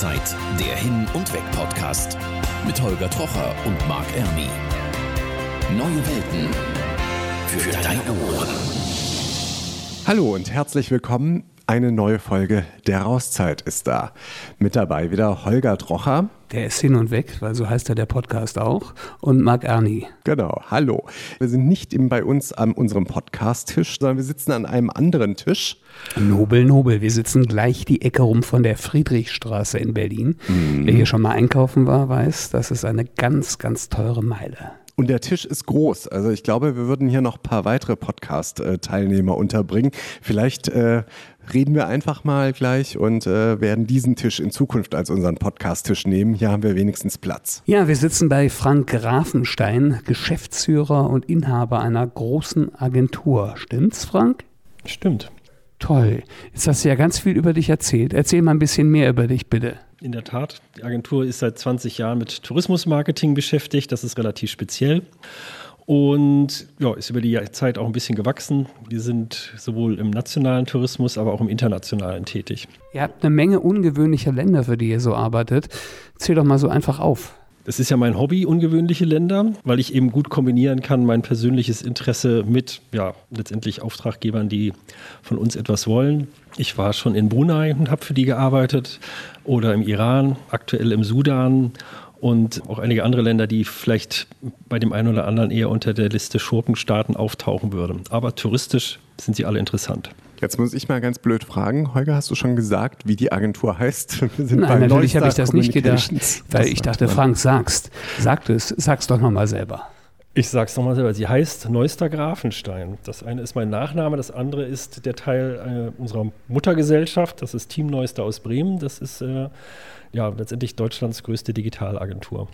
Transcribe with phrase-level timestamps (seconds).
[0.00, 2.16] Rauszeit, der Hin- und Weg-Podcast
[2.66, 4.48] mit Holger Trocher und Marc Ermi.
[5.76, 6.48] Neue Welten
[7.46, 8.48] für deine Ohren.
[10.06, 11.44] Hallo und herzlich willkommen.
[11.66, 14.12] Eine neue Folge der Rauszeit ist da.
[14.58, 16.30] Mit dabei wieder Holger Trocher.
[16.52, 18.92] Der ist hin und weg, weil so heißt ja der Podcast auch.
[19.20, 20.08] Und Marc Erni.
[20.24, 21.06] Genau, hallo.
[21.38, 25.36] Wir sind nicht eben bei uns an unserem Podcast-Tisch, sondern wir sitzen an einem anderen
[25.36, 25.76] Tisch.
[26.16, 27.02] Nobel, nobel.
[27.02, 30.38] Wir sitzen gleich die Ecke rum von der Friedrichstraße in Berlin.
[30.48, 30.86] Mhm.
[30.86, 34.72] Wer hier schon mal einkaufen war, weiß, das ist eine ganz, ganz teure Meile.
[35.00, 36.08] Und der Tisch ist groß.
[36.08, 39.92] Also ich glaube, wir würden hier noch ein paar weitere Podcast-Teilnehmer unterbringen.
[40.20, 41.04] Vielleicht äh,
[41.54, 46.06] reden wir einfach mal gleich und äh, werden diesen Tisch in Zukunft als unseren Podcast-Tisch
[46.06, 46.34] nehmen.
[46.34, 47.62] Hier haben wir wenigstens Platz.
[47.64, 53.54] Ja, wir sitzen bei Frank Grafenstein, Geschäftsführer und Inhaber einer großen Agentur.
[53.56, 54.44] Stimmt's, Frank?
[54.84, 55.32] Stimmt.
[55.78, 56.24] Toll.
[56.52, 58.12] Jetzt hast du ja ganz viel über dich erzählt.
[58.12, 59.78] Erzähl mal ein bisschen mehr über dich, bitte.
[60.02, 63.92] In der Tat, die Agentur ist seit 20 Jahren mit Tourismusmarketing beschäftigt.
[63.92, 65.02] Das ist relativ speziell.
[65.84, 68.66] Und ja, ist über die Zeit auch ein bisschen gewachsen.
[68.88, 72.66] Wir sind sowohl im nationalen Tourismus, aber auch im internationalen tätig.
[72.94, 75.68] Ihr habt eine Menge ungewöhnlicher Länder, für die ihr so arbeitet.
[76.16, 77.34] Zähl doch mal so einfach auf.
[77.70, 81.82] Es ist ja mein Hobby, ungewöhnliche Länder, weil ich eben gut kombinieren kann, mein persönliches
[81.82, 84.72] Interesse mit, ja, letztendlich Auftraggebern, die
[85.22, 86.26] von uns etwas wollen.
[86.56, 88.98] Ich war schon in Brunei und habe für die gearbeitet
[89.44, 91.70] oder im Iran, aktuell im Sudan
[92.20, 94.26] und auch einige andere Länder, die vielleicht
[94.68, 98.02] bei dem einen oder anderen eher unter der Liste Schurkenstaaten auftauchen würden.
[98.10, 100.10] Aber touristisch sind sie alle interessant.
[100.40, 101.92] Jetzt muss ich mal ganz blöd fragen.
[101.92, 104.24] Holger, hast du schon gesagt, wie die Agentur heißt?
[104.38, 106.10] Nein, natürlich habe ich das nicht gedacht,
[106.50, 107.90] weil ich dachte, Frank, sagst.
[108.18, 109.88] Sag es, sag's doch nochmal selber.
[110.32, 111.12] Ich sag's nochmal selber.
[111.12, 112.98] Sie heißt Neuster Grafenstein.
[113.02, 117.42] Das eine ist mein Nachname, das andere ist der Teil äh, unserer Muttergesellschaft.
[117.42, 118.78] Das ist Team Neuster aus Bremen.
[118.78, 119.48] Das ist äh,
[120.12, 122.46] ja letztendlich Deutschlands größte Digitalagentur.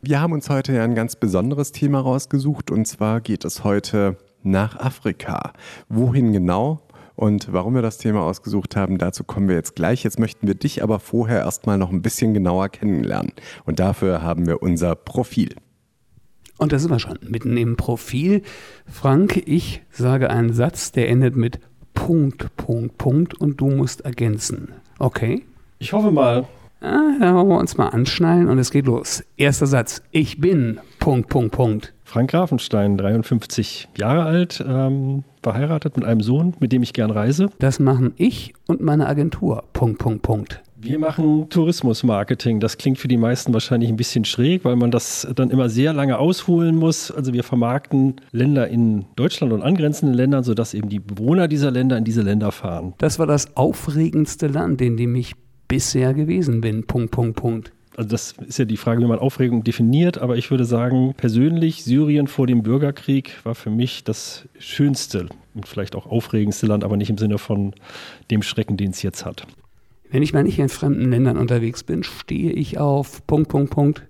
[0.00, 4.16] Wir haben uns heute ja ein ganz besonderes Thema rausgesucht und zwar geht es heute
[4.42, 5.52] nach Afrika.
[5.88, 6.80] Wohin genau?
[7.14, 10.02] Und warum wir das Thema ausgesucht haben, dazu kommen wir jetzt gleich.
[10.02, 13.32] Jetzt möchten wir dich aber vorher erstmal noch ein bisschen genauer kennenlernen.
[13.64, 15.54] Und dafür haben wir unser Profil.
[16.62, 18.42] Und da sind wir schon mitten im Profil.
[18.86, 21.58] Frank, ich sage einen Satz, der endet mit
[21.92, 24.68] Punkt, Punkt, Punkt und du musst ergänzen.
[25.00, 25.42] Okay?
[25.80, 26.46] Ich hoffe mal.
[26.80, 29.24] Ah, da wollen wir uns mal anschnallen und es geht los.
[29.36, 30.02] Erster Satz.
[30.12, 31.94] Ich bin Punkt, Punkt, Punkt.
[32.04, 37.48] Frank Grafenstein, 53 Jahre alt, ähm, verheiratet mit einem Sohn, mit dem ich gern reise.
[37.58, 39.64] Das machen ich und meine Agentur.
[39.72, 40.62] Punkt, Punkt, Punkt.
[40.84, 42.58] Wir machen Tourismusmarketing.
[42.58, 45.92] Das klingt für die meisten wahrscheinlich ein bisschen schräg, weil man das dann immer sehr
[45.92, 47.12] lange ausholen muss.
[47.12, 51.96] Also wir vermarkten Länder in Deutschland und angrenzenden Ländern, sodass eben die Bewohner dieser Länder
[51.96, 52.94] in diese Länder fahren.
[52.98, 55.34] Das war das aufregendste Land, in dem ich
[55.68, 56.84] bisher gewesen bin.
[56.84, 60.50] Punkt, Punkt, Punkt also das ist ja die Frage, wie man Aufregung definiert, aber ich
[60.50, 66.06] würde sagen, persönlich Syrien vor dem Bürgerkrieg war für mich das schönste und vielleicht auch
[66.06, 67.74] aufregendste Land, aber nicht im Sinne von
[68.30, 69.46] dem Schrecken, den es jetzt hat.
[70.12, 74.06] Wenn ich mal nicht in fremden Ländern unterwegs bin, stehe ich auf Punkt, Punkt, Punkt.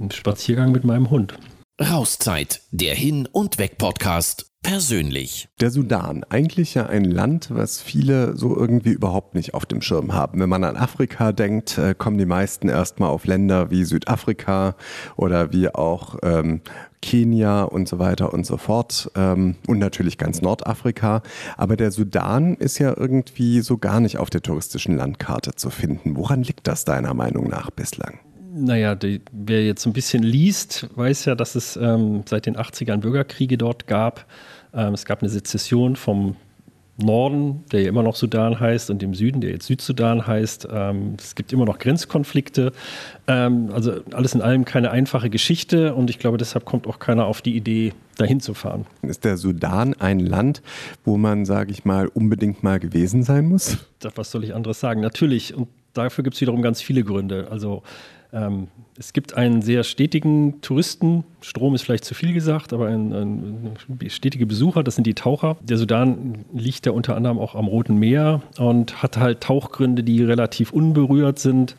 [0.00, 1.38] Ein Spaziergang mit meinem Hund.
[1.80, 5.48] Rauszeit, der Hin- und Weg-Podcast persönlich.
[5.60, 10.12] Der Sudan, eigentlich ja ein Land, was viele so irgendwie überhaupt nicht auf dem Schirm
[10.12, 10.40] haben.
[10.40, 14.74] Wenn man an Afrika denkt, äh, kommen die meisten erstmal auf Länder wie Südafrika
[15.14, 16.62] oder wie auch ähm,
[17.00, 21.22] Kenia und so weiter und so fort ähm, und natürlich ganz Nordafrika.
[21.56, 26.16] Aber der Sudan ist ja irgendwie so gar nicht auf der touristischen Landkarte zu finden.
[26.16, 28.18] Woran liegt das deiner Meinung nach bislang?
[28.58, 32.98] Naja, die, wer jetzt ein bisschen liest, weiß ja, dass es ähm, seit den 80ern
[32.98, 34.26] Bürgerkriege dort gab.
[34.76, 36.36] Ähm, es gab eine Sezession vom
[36.98, 40.68] Norden, der ja immer noch Sudan heißt, und dem Süden, der jetzt Südsudan heißt.
[40.70, 42.72] Ähm, es gibt immer noch Grenzkonflikte.
[43.26, 47.26] Ähm, also alles in allem keine einfache Geschichte und ich glaube, deshalb kommt auch keiner
[47.26, 48.86] auf die Idee, dahin zu fahren.
[49.02, 50.62] Ist der Sudan ein Land,
[51.04, 53.78] wo man, sage ich mal, unbedingt mal gewesen sein muss?
[53.98, 55.00] Das, was soll ich anderes sagen?
[55.02, 55.54] Natürlich.
[55.54, 57.48] Und dafür gibt es wiederum ganz viele Gründe.
[57.50, 57.82] Also
[58.36, 58.68] ähm,
[58.98, 63.76] es gibt einen sehr stetigen Touristenstrom, ist vielleicht zu viel gesagt, aber ein, ein,
[64.08, 65.56] stetige Besucher, das sind die Taucher.
[65.62, 70.22] Der Sudan liegt ja unter anderem auch am Roten Meer und hat halt Tauchgründe, die
[70.22, 71.76] relativ unberührt sind.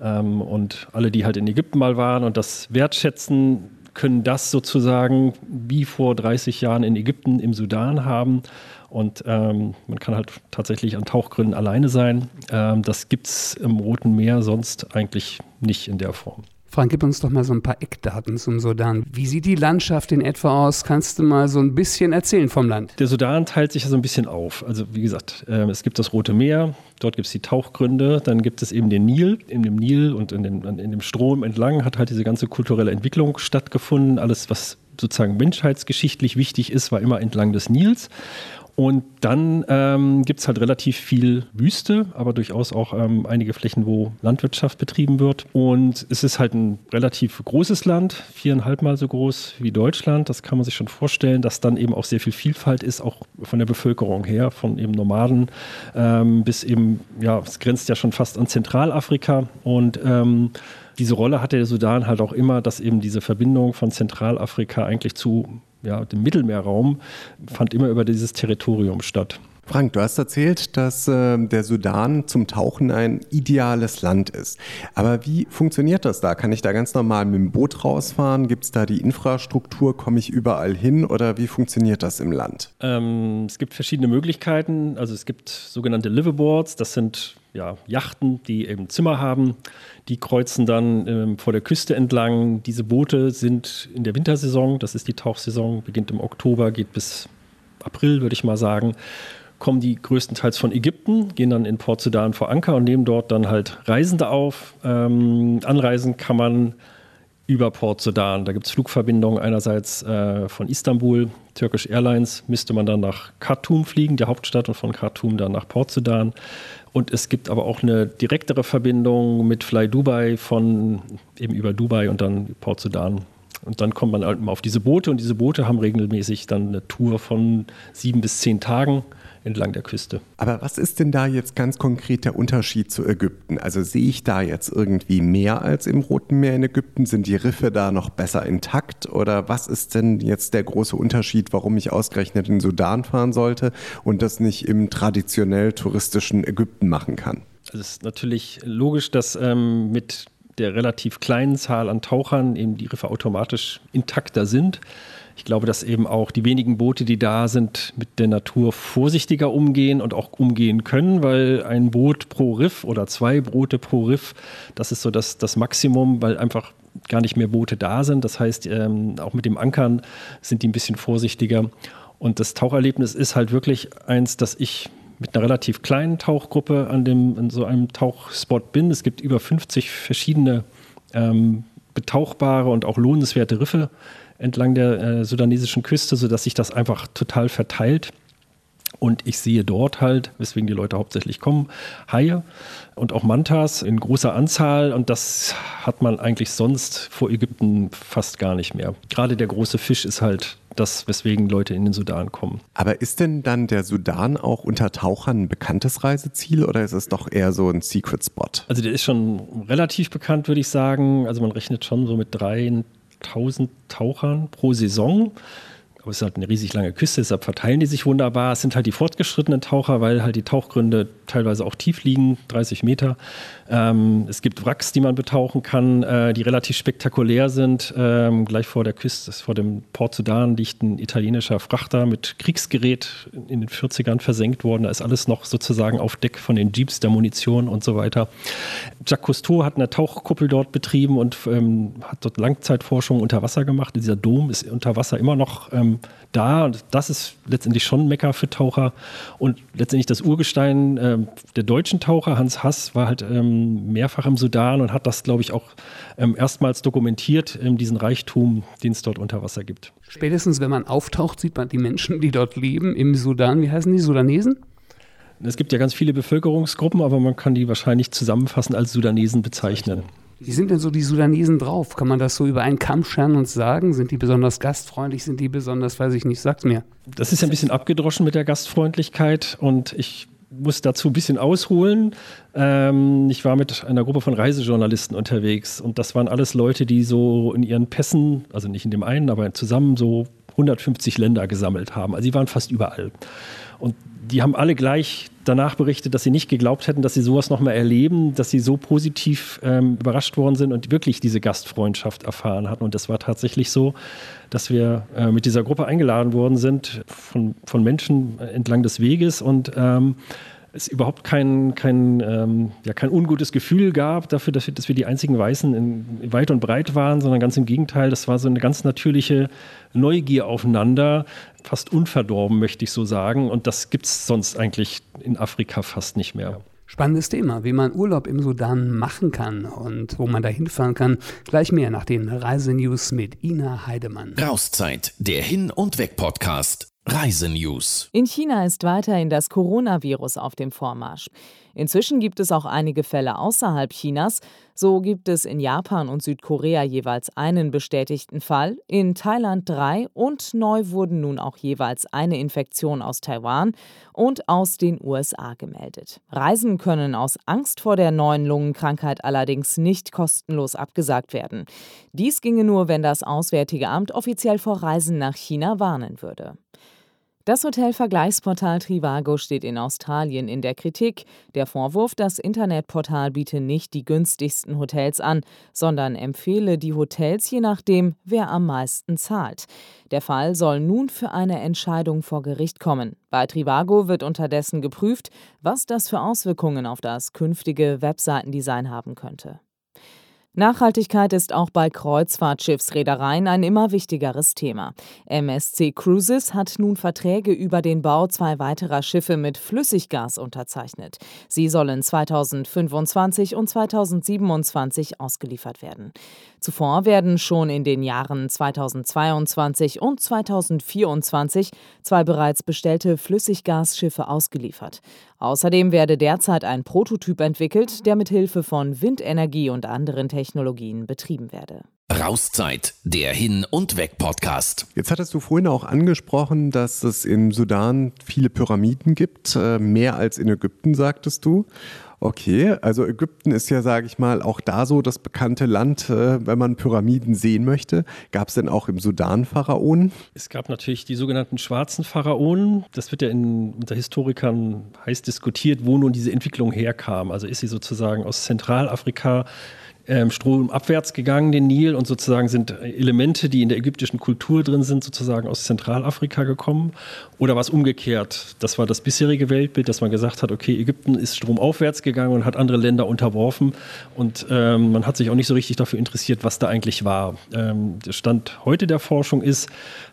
[0.00, 5.32] Ähm, und alle, die halt in Ägypten mal waren und das wertschätzen, können das sozusagen
[5.48, 8.42] wie vor 30 Jahren in Ägypten im Sudan haben.
[8.90, 12.28] Und ähm, man kann halt tatsächlich an Tauchgründen alleine sein.
[12.50, 16.42] Ähm, das gibt es im Roten Meer sonst eigentlich nicht in der Form.
[16.66, 19.04] Frank, gib uns doch mal so ein paar Eckdaten zum Sudan.
[19.10, 20.84] Wie sieht die Landschaft in etwa aus?
[20.84, 22.94] Kannst du mal so ein bisschen erzählen vom Land?
[23.00, 24.64] Der Sudan teilt sich ja so ein bisschen auf.
[24.64, 28.42] Also wie gesagt, äh, es gibt das Rote Meer, Dort gibt es die Tauchgründe, dann
[28.42, 29.38] gibt es eben den Nil.
[29.48, 32.90] In dem Nil und in dem, in dem Strom entlang hat halt diese ganze kulturelle
[32.90, 34.18] Entwicklung stattgefunden.
[34.18, 38.10] Alles, was sozusagen menschheitsgeschichtlich wichtig ist, war immer entlang des Nils.
[38.80, 43.84] Und dann ähm, gibt es halt relativ viel Wüste, aber durchaus auch ähm, einige Flächen,
[43.84, 45.44] wo Landwirtschaft betrieben wird.
[45.52, 50.30] Und es ist halt ein relativ großes Land, viereinhalb Mal so groß wie Deutschland.
[50.30, 53.18] Das kann man sich schon vorstellen, dass dann eben auch sehr viel Vielfalt ist, auch
[53.42, 55.50] von der Bevölkerung her, von eben Nomaden
[55.94, 59.46] ähm, bis eben, ja, es grenzt ja schon fast an Zentralafrika.
[59.62, 60.52] Und ähm,
[60.98, 65.14] diese Rolle hatte der Sudan halt auch immer, dass eben diese Verbindung von Zentralafrika eigentlich
[65.14, 67.00] zu ja, dem Mittelmeerraum
[67.52, 69.40] fand immer über dieses Territorium statt.
[69.70, 74.58] Frank, du hast erzählt, dass äh, der Sudan zum Tauchen ein ideales Land ist.
[74.96, 76.34] Aber wie funktioniert das da?
[76.34, 78.48] Kann ich da ganz normal mit dem Boot rausfahren?
[78.48, 79.96] Gibt es da die Infrastruktur?
[79.96, 81.04] Komme ich überall hin?
[81.04, 82.72] Oder wie funktioniert das im Land?
[82.80, 84.98] Ähm, es gibt verschiedene Möglichkeiten.
[84.98, 86.74] Also es gibt sogenannte Liveaboards.
[86.74, 89.56] Das sind ja, Yachten, die eben Zimmer haben.
[90.08, 92.62] Die kreuzen dann ähm, vor der Küste entlang.
[92.62, 97.28] Diese Boote sind in der Wintersaison, das ist die Tauchsaison, beginnt im Oktober, geht bis
[97.82, 98.94] April, würde ich mal sagen
[99.60, 103.30] kommen die größtenteils von Ägypten, gehen dann in Port Sudan vor Anker und nehmen dort
[103.30, 104.74] dann halt Reisende auf.
[104.82, 106.74] Ähm, anreisen kann man
[107.50, 108.44] über Port Sudan.
[108.44, 113.84] Da gibt es Flugverbindungen einerseits äh, von Istanbul, Turkish Airlines, müsste man dann nach Khartoum
[113.84, 116.32] fliegen, der Hauptstadt, und von Khartoum dann nach Port Sudan.
[116.92, 121.02] Und es gibt aber auch eine direktere Verbindung mit Fly Dubai von
[121.40, 123.22] eben über Dubai und dann Port Sudan.
[123.64, 126.86] Und dann kommt man halt auf diese Boote und diese Boote haben regelmäßig dann eine
[126.86, 129.02] Tour von sieben bis zehn Tagen
[129.44, 130.20] entlang der Küste.
[130.36, 133.58] Aber was ist denn da jetzt ganz konkret der Unterschied zu Ägypten?
[133.58, 137.06] Also sehe ich da jetzt irgendwie mehr als im Roten Meer in Ägypten?
[137.06, 139.08] Sind die Riffe da noch besser intakt?
[139.08, 143.72] Oder was ist denn jetzt der große Unterschied, warum ich ausgerechnet in Sudan fahren sollte
[144.04, 147.42] und das nicht im traditionell touristischen Ägypten machen kann?
[147.68, 150.26] Also es ist natürlich logisch, dass ähm, mit
[150.58, 154.80] der relativ kleinen Zahl an Tauchern eben die Riffe automatisch intakter sind.
[155.40, 159.50] Ich glaube, dass eben auch die wenigen Boote, die da sind, mit der Natur vorsichtiger
[159.50, 164.34] umgehen und auch umgehen können, weil ein Boot pro Riff oder zwei Boote pro Riff,
[164.74, 166.74] das ist so das, das Maximum, weil einfach
[167.08, 168.22] gar nicht mehr Boote da sind.
[168.22, 170.02] Das heißt, ähm, auch mit dem Ankern
[170.42, 171.70] sind die ein bisschen vorsichtiger.
[172.18, 174.90] Und das Taucherlebnis ist halt wirklich eins, dass ich
[175.20, 178.90] mit einer relativ kleinen Tauchgruppe an dem, in so einem Tauchspot bin.
[178.90, 180.64] Es gibt über 50 verschiedene
[181.14, 181.64] ähm,
[181.94, 183.88] betauchbare und auch lohnenswerte Riffe
[184.40, 188.12] entlang der äh, sudanesischen Küste, sodass sich das einfach total verteilt.
[188.98, 191.68] Und ich sehe dort halt, weswegen die Leute hauptsächlich kommen,
[192.12, 192.42] Haie
[192.96, 194.92] und auch Mantas in großer Anzahl.
[194.92, 198.94] Und das hat man eigentlich sonst vor Ägypten fast gar nicht mehr.
[199.08, 202.60] Gerade der große Fisch ist halt das, weswegen Leute in den Sudan kommen.
[202.74, 207.08] Aber ist denn dann der Sudan auch unter Tauchern ein bekanntes Reiseziel oder ist es
[207.08, 208.50] doch eher so ein Secret Spot?
[208.68, 211.26] Also der ist schon relativ bekannt, würde ich sagen.
[211.26, 212.82] Also man rechnet schon so mit drei,
[213.20, 215.32] 1000 Tauchern pro Saison.
[216.02, 218.52] Aber es ist halt eine riesig lange Küste, deshalb verteilen die sich wunderbar.
[218.52, 222.82] Es sind halt die fortgeschrittenen Taucher, weil halt die Tauchgründe teilweise auch tief liegen, 30
[222.82, 223.18] Meter.
[223.68, 227.92] Ähm, es gibt Wracks, die man betauchen kann, äh, die relativ spektakulär sind.
[227.96, 233.28] Ähm, gleich vor der Küste, vor dem Port Sudan, liegt ein italienischer Frachter mit Kriegsgerät
[233.48, 234.84] in den 40ern versenkt worden.
[234.84, 238.28] Da ist alles noch sozusagen auf Deck von den Jeeps, der Munition und so weiter.
[239.06, 243.94] Jacques Cousteau hat eine Tauchkuppel dort betrieben und ähm, hat dort Langzeitforschung unter Wasser gemacht.
[243.96, 245.89] Dieser Dom ist unter Wasser immer noch ähm,
[246.32, 246.64] da.
[246.64, 248.92] Und das ist letztendlich schon ein Mecker für Taucher.
[249.38, 251.18] Und letztendlich das Urgestein äh,
[251.56, 255.42] der deutschen Taucher, Hans Hass, war halt ähm, mehrfach im Sudan und hat das, glaube
[255.42, 255.64] ich, auch
[256.18, 259.92] ähm, erstmals dokumentiert, ähm, diesen Reichtum, den es dort unter Wasser gibt.
[260.08, 263.62] Spätestens, wenn man auftaucht, sieht man die Menschen, die dort leben im Sudan.
[263.62, 264.56] Wie heißen die Sudanesen?
[265.42, 270.02] Es gibt ja ganz viele Bevölkerungsgruppen, aber man kann die wahrscheinlich zusammenfassend als Sudanesen bezeichnen.
[270.42, 271.96] Wie sind denn so die Sudanesen drauf?
[271.96, 273.92] Kann man das so über einen Kamm scheren und sagen?
[273.92, 275.22] Sind die besonders gastfreundlich?
[275.22, 276.82] Sind die besonders, weiß ich nicht, sag's mir.
[277.06, 282.14] Das ist ein bisschen abgedroschen mit der Gastfreundlichkeit und ich muss dazu ein bisschen ausholen.
[282.54, 287.04] Ähm, ich war mit einer Gruppe von Reisejournalisten unterwegs und das waren alles Leute, die
[287.04, 291.94] so in ihren Pässen, also nicht in dem einen, aber zusammen so 150 Länder gesammelt
[291.94, 292.14] haben.
[292.14, 293.12] Also sie waren fast überall.
[293.78, 293.94] Und
[294.30, 297.74] die haben alle gleich danach berichtet, dass sie nicht geglaubt hätten, dass sie sowas nochmal
[297.74, 302.84] erleben, dass sie so positiv ähm, überrascht worden sind und wirklich diese Gastfreundschaft erfahren hatten.
[302.84, 303.94] Und das war tatsächlich so,
[304.50, 309.42] dass wir äh, mit dieser Gruppe eingeladen worden sind von, von Menschen entlang des Weges
[309.42, 310.16] und ähm,
[310.72, 314.94] es überhaupt kein, kein, ähm, ja, kein ungutes Gefühl gab dafür, dass wir, dass wir
[314.94, 318.48] die einzigen Weißen in, weit und breit waren, sondern ganz im Gegenteil, das war so
[318.48, 319.48] eine ganz natürliche
[319.92, 321.24] Neugier aufeinander,
[321.62, 323.50] fast unverdorben, möchte ich so sagen.
[323.50, 326.60] Und das gibt es sonst eigentlich in Afrika fast nicht mehr.
[326.86, 331.18] Spannendes Thema, wie man Urlaub im Sudan machen kann und wo man da hinfahren kann.
[331.44, 334.34] Gleich mehr nach den Reisenews mit Ina Heidemann.
[334.40, 336.89] Rauszeit, der Hin- und Weg-Podcast.
[337.06, 338.10] Reisenews.
[338.12, 341.28] In China ist weiterhin das Coronavirus auf dem Vormarsch.
[341.74, 344.40] Inzwischen gibt es auch einige Fälle außerhalb Chinas.
[344.74, 350.52] So gibt es in Japan und Südkorea jeweils einen bestätigten Fall, in Thailand drei und
[350.52, 353.72] neu wurden nun auch jeweils eine Infektion aus Taiwan
[354.12, 356.20] und aus den USA gemeldet.
[356.30, 361.64] Reisen können aus Angst vor der neuen Lungenkrankheit allerdings nicht kostenlos abgesagt werden.
[362.12, 366.56] Dies ginge nur, wenn das Auswärtige Amt offiziell vor Reisen nach China warnen würde.
[367.46, 371.24] Das Hotelvergleichsportal Trivago steht in Australien in der Kritik.
[371.54, 375.40] Der Vorwurf, das Internetportal biete nicht die günstigsten Hotels an,
[375.72, 379.64] sondern empfehle die Hotels je nachdem, wer am meisten zahlt.
[380.10, 383.16] Der Fall soll nun für eine Entscheidung vor Gericht kommen.
[383.30, 385.30] Bei Trivago wird unterdessen geprüft,
[385.62, 389.60] was das für Auswirkungen auf das künftige Webseitendesign haben könnte.
[390.54, 394.94] Nachhaltigkeit ist auch bei Kreuzfahrtschiffsreedereien ein immer wichtigeres Thema.
[395.26, 401.18] MSC Cruises hat nun Verträge über den Bau zwei weiterer Schiffe mit Flüssiggas unterzeichnet.
[401.46, 406.12] Sie sollen 2025 und 2027 ausgeliefert werden.
[406.58, 411.70] Zuvor werden schon in den Jahren 2022 und 2024
[412.02, 415.00] zwei bereits bestellte Flüssiggasschiffe ausgeliefert.
[415.40, 421.50] Außerdem werde derzeit ein Prototyp entwickelt, der mit Hilfe von Windenergie und anderen Technologien betrieben
[421.50, 421.80] werde.
[422.12, 424.86] Rauszeit, der Hin- und Weg-Podcast.
[424.94, 430.16] Jetzt hattest du vorhin auch angesprochen, dass es im Sudan viele Pyramiden gibt, äh, mehr
[430.16, 431.64] als in Ägypten, sagtest du.
[432.22, 436.46] Okay, also Ägypten ist ja, sage ich mal, auch da so das bekannte Land, äh,
[436.46, 438.04] wenn man Pyramiden sehen möchte.
[438.30, 440.12] Gab es denn auch im Sudan Pharaonen?
[440.34, 442.84] Es gab natürlich die sogenannten schwarzen Pharaonen.
[442.92, 447.30] Das wird ja in, unter Historikern heiß diskutiert, wo nun diese Entwicklung herkam.
[447.30, 449.46] Also ist sie sozusagen aus Zentralafrika
[450.10, 454.82] ähm, stromabwärts gegangen, den Nil, und sozusagen sind Elemente, die in der ägyptischen Kultur drin
[454.82, 456.92] sind, sozusagen aus Zentralafrika gekommen.
[457.38, 458.56] Oder war es umgekehrt?
[458.58, 462.44] Das war das bisherige Weltbild, dass man gesagt hat, okay, Ägypten ist stromaufwärts gegangen und
[462.44, 463.72] hat andere Länder unterworfen.
[464.16, 467.36] Und ähm, man hat sich auch nicht so richtig dafür interessiert, was da eigentlich war.
[467.54, 469.68] Ähm, der Stand heute der Forschung ist,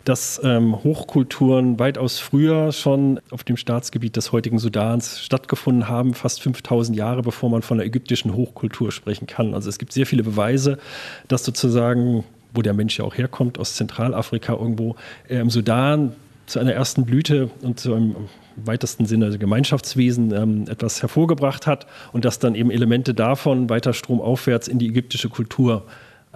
[0.05, 6.41] dass ähm, Hochkulturen weitaus früher schon auf dem Staatsgebiet des heutigen Sudans stattgefunden haben, fast
[6.41, 9.53] 5000 Jahre bevor man von der ägyptischen Hochkultur sprechen kann.
[9.53, 10.77] Also es gibt sehr viele Beweise,
[11.27, 14.95] dass sozusagen, wo der Mensch ja auch herkommt, aus Zentralafrika irgendwo
[15.27, 16.13] äh, im Sudan
[16.45, 18.15] zu einer ersten Blüte und zu einem
[18.55, 24.67] weitesten Sinne Gemeinschaftswesen ähm, etwas hervorgebracht hat und dass dann eben Elemente davon weiter stromaufwärts
[24.67, 25.83] in die ägyptische Kultur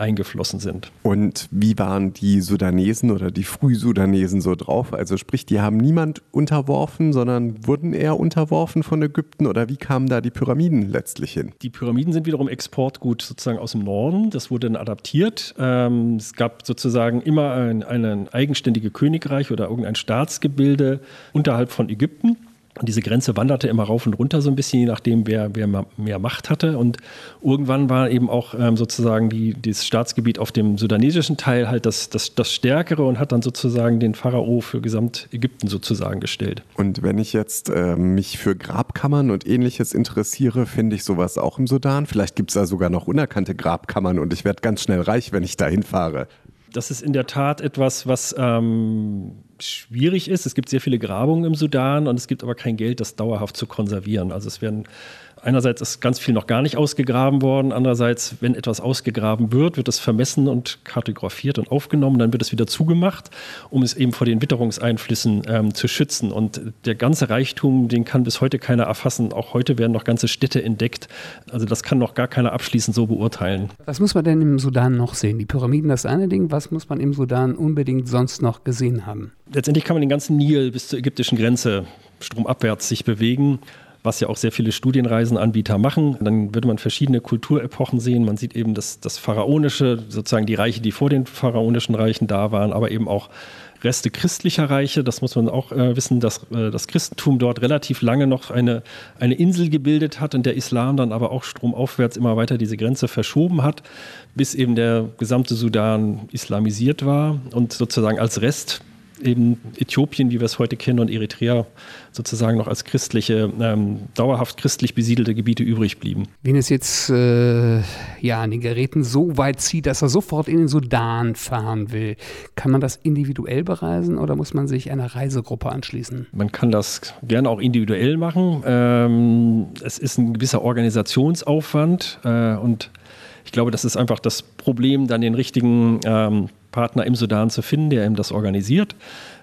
[0.01, 0.91] eingeflossen sind.
[1.03, 4.93] Und wie waren die Sudanesen oder die Frühsudanesen so drauf?
[4.93, 10.09] Also sprich, die haben niemand unterworfen, sondern wurden eher unterworfen von Ägypten oder wie kamen
[10.09, 11.51] da die Pyramiden letztlich hin?
[11.61, 14.31] Die Pyramiden sind wiederum Exportgut sozusagen aus dem Norden.
[14.31, 15.53] Das wurde dann adaptiert.
[15.59, 20.99] Ähm, es gab sozusagen immer ein, ein eigenständige Königreich oder irgendein Staatsgebilde
[21.31, 22.37] unterhalb von Ägypten.
[22.79, 25.85] Und diese Grenze wanderte immer rauf und runter so ein bisschen, je nachdem, wer, wer
[25.97, 26.77] mehr Macht hatte.
[26.77, 26.97] Und
[27.43, 32.09] irgendwann war eben auch ähm, sozusagen die, das Staatsgebiet auf dem sudanesischen Teil halt das,
[32.09, 36.63] das, das Stärkere und hat dann sozusagen den Pharao für Gesamtägypten sozusagen gestellt.
[36.75, 41.59] Und wenn ich jetzt äh, mich für Grabkammern und ähnliches interessiere, finde ich sowas auch
[41.59, 42.05] im Sudan.
[42.05, 45.43] Vielleicht gibt es da sogar noch unerkannte Grabkammern und ich werde ganz schnell reich, wenn
[45.43, 46.27] ich da hinfahre.
[46.73, 50.45] Das ist in der Tat etwas, was ähm, schwierig ist.
[50.45, 53.57] Es gibt sehr viele Grabungen im Sudan und es gibt aber kein Geld, das dauerhaft
[53.57, 54.31] zu konservieren.
[54.31, 54.85] Also es werden
[55.43, 59.87] einerseits ist ganz viel noch gar nicht ausgegraben worden, andererseits, wenn etwas ausgegraben wird, wird
[59.87, 63.29] es vermessen und kartografiert und aufgenommen, dann wird es wieder zugemacht,
[63.69, 66.31] um es eben vor den Witterungseinflüssen ähm, zu schützen.
[66.31, 69.33] Und der ganze Reichtum, den kann bis heute keiner erfassen.
[69.33, 71.07] Auch heute werden noch ganze Städte entdeckt.
[71.51, 73.69] Also das kann noch gar keiner abschließend so beurteilen.
[73.85, 75.39] Was muss man denn im Sudan noch sehen?
[75.39, 76.51] Die Pyramiden, das eine Ding.
[76.51, 79.31] Was muss man im Sudan unbedingt sonst noch gesehen haben?
[79.53, 81.85] letztendlich kann man den ganzen Nil bis zur ägyptischen Grenze
[82.19, 83.59] stromabwärts sich bewegen
[84.03, 86.17] was ja auch sehr viele Studienreisenanbieter machen.
[86.19, 88.25] Dann würde man verschiedene Kulturepochen sehen.
[88.25, 92.51] Man sieht eben das, das Pharaonische, sozusagen die Reiche, die vor den pharaonischen Reichen da
[92.51, 93.29] waren, aber eben auch
[93.83, 95.03] Reste christlicher Reiche.
[95.03, 98.83] Das muss man auch äh, wissen, dass äh, das Christentum dort relativ lange noch eine,
[99.19, 103.07] eine Insel gebildet hat und der Islam dann aber auch stromaufwärts immer weiter diese Grenze
[103.07, 103.81] verschoben hat,
[104.35, 108.81] bis eben der gesamte Sudan islamisiert war und sozusagen als Rest
[109.21, 111.65] eben Äthiopien, wie wir es heute kennen, und Eritrea
[112.11, 116.27] sozusagen noch als christliche, ähm, dauerhaft christlich besiedelte Gebiete übrig blieben.
[116.43, 117.79] Wenn es jetzt äh,
[118.19, 122.17] ja an den Geräten so weit zieht, dass er sofort in den Sudan fahren will,
[122.55, 126.27] kann man das individuell bereisen oder muss man sich einer Reisegruppe anschließen?
[126.33, 128.63] Man kann das gerne auch individuell machen.
[128.65, 132.91] Ähm, es ist ein gewisser Organisationsaufwand äh, und
[133.45, 137.61] ich glaube, das ist einfach das Problem, dann den richtigen ähm, Partner im Sudan zu
[137.61, 138.95] finden, der ihm das organisiert.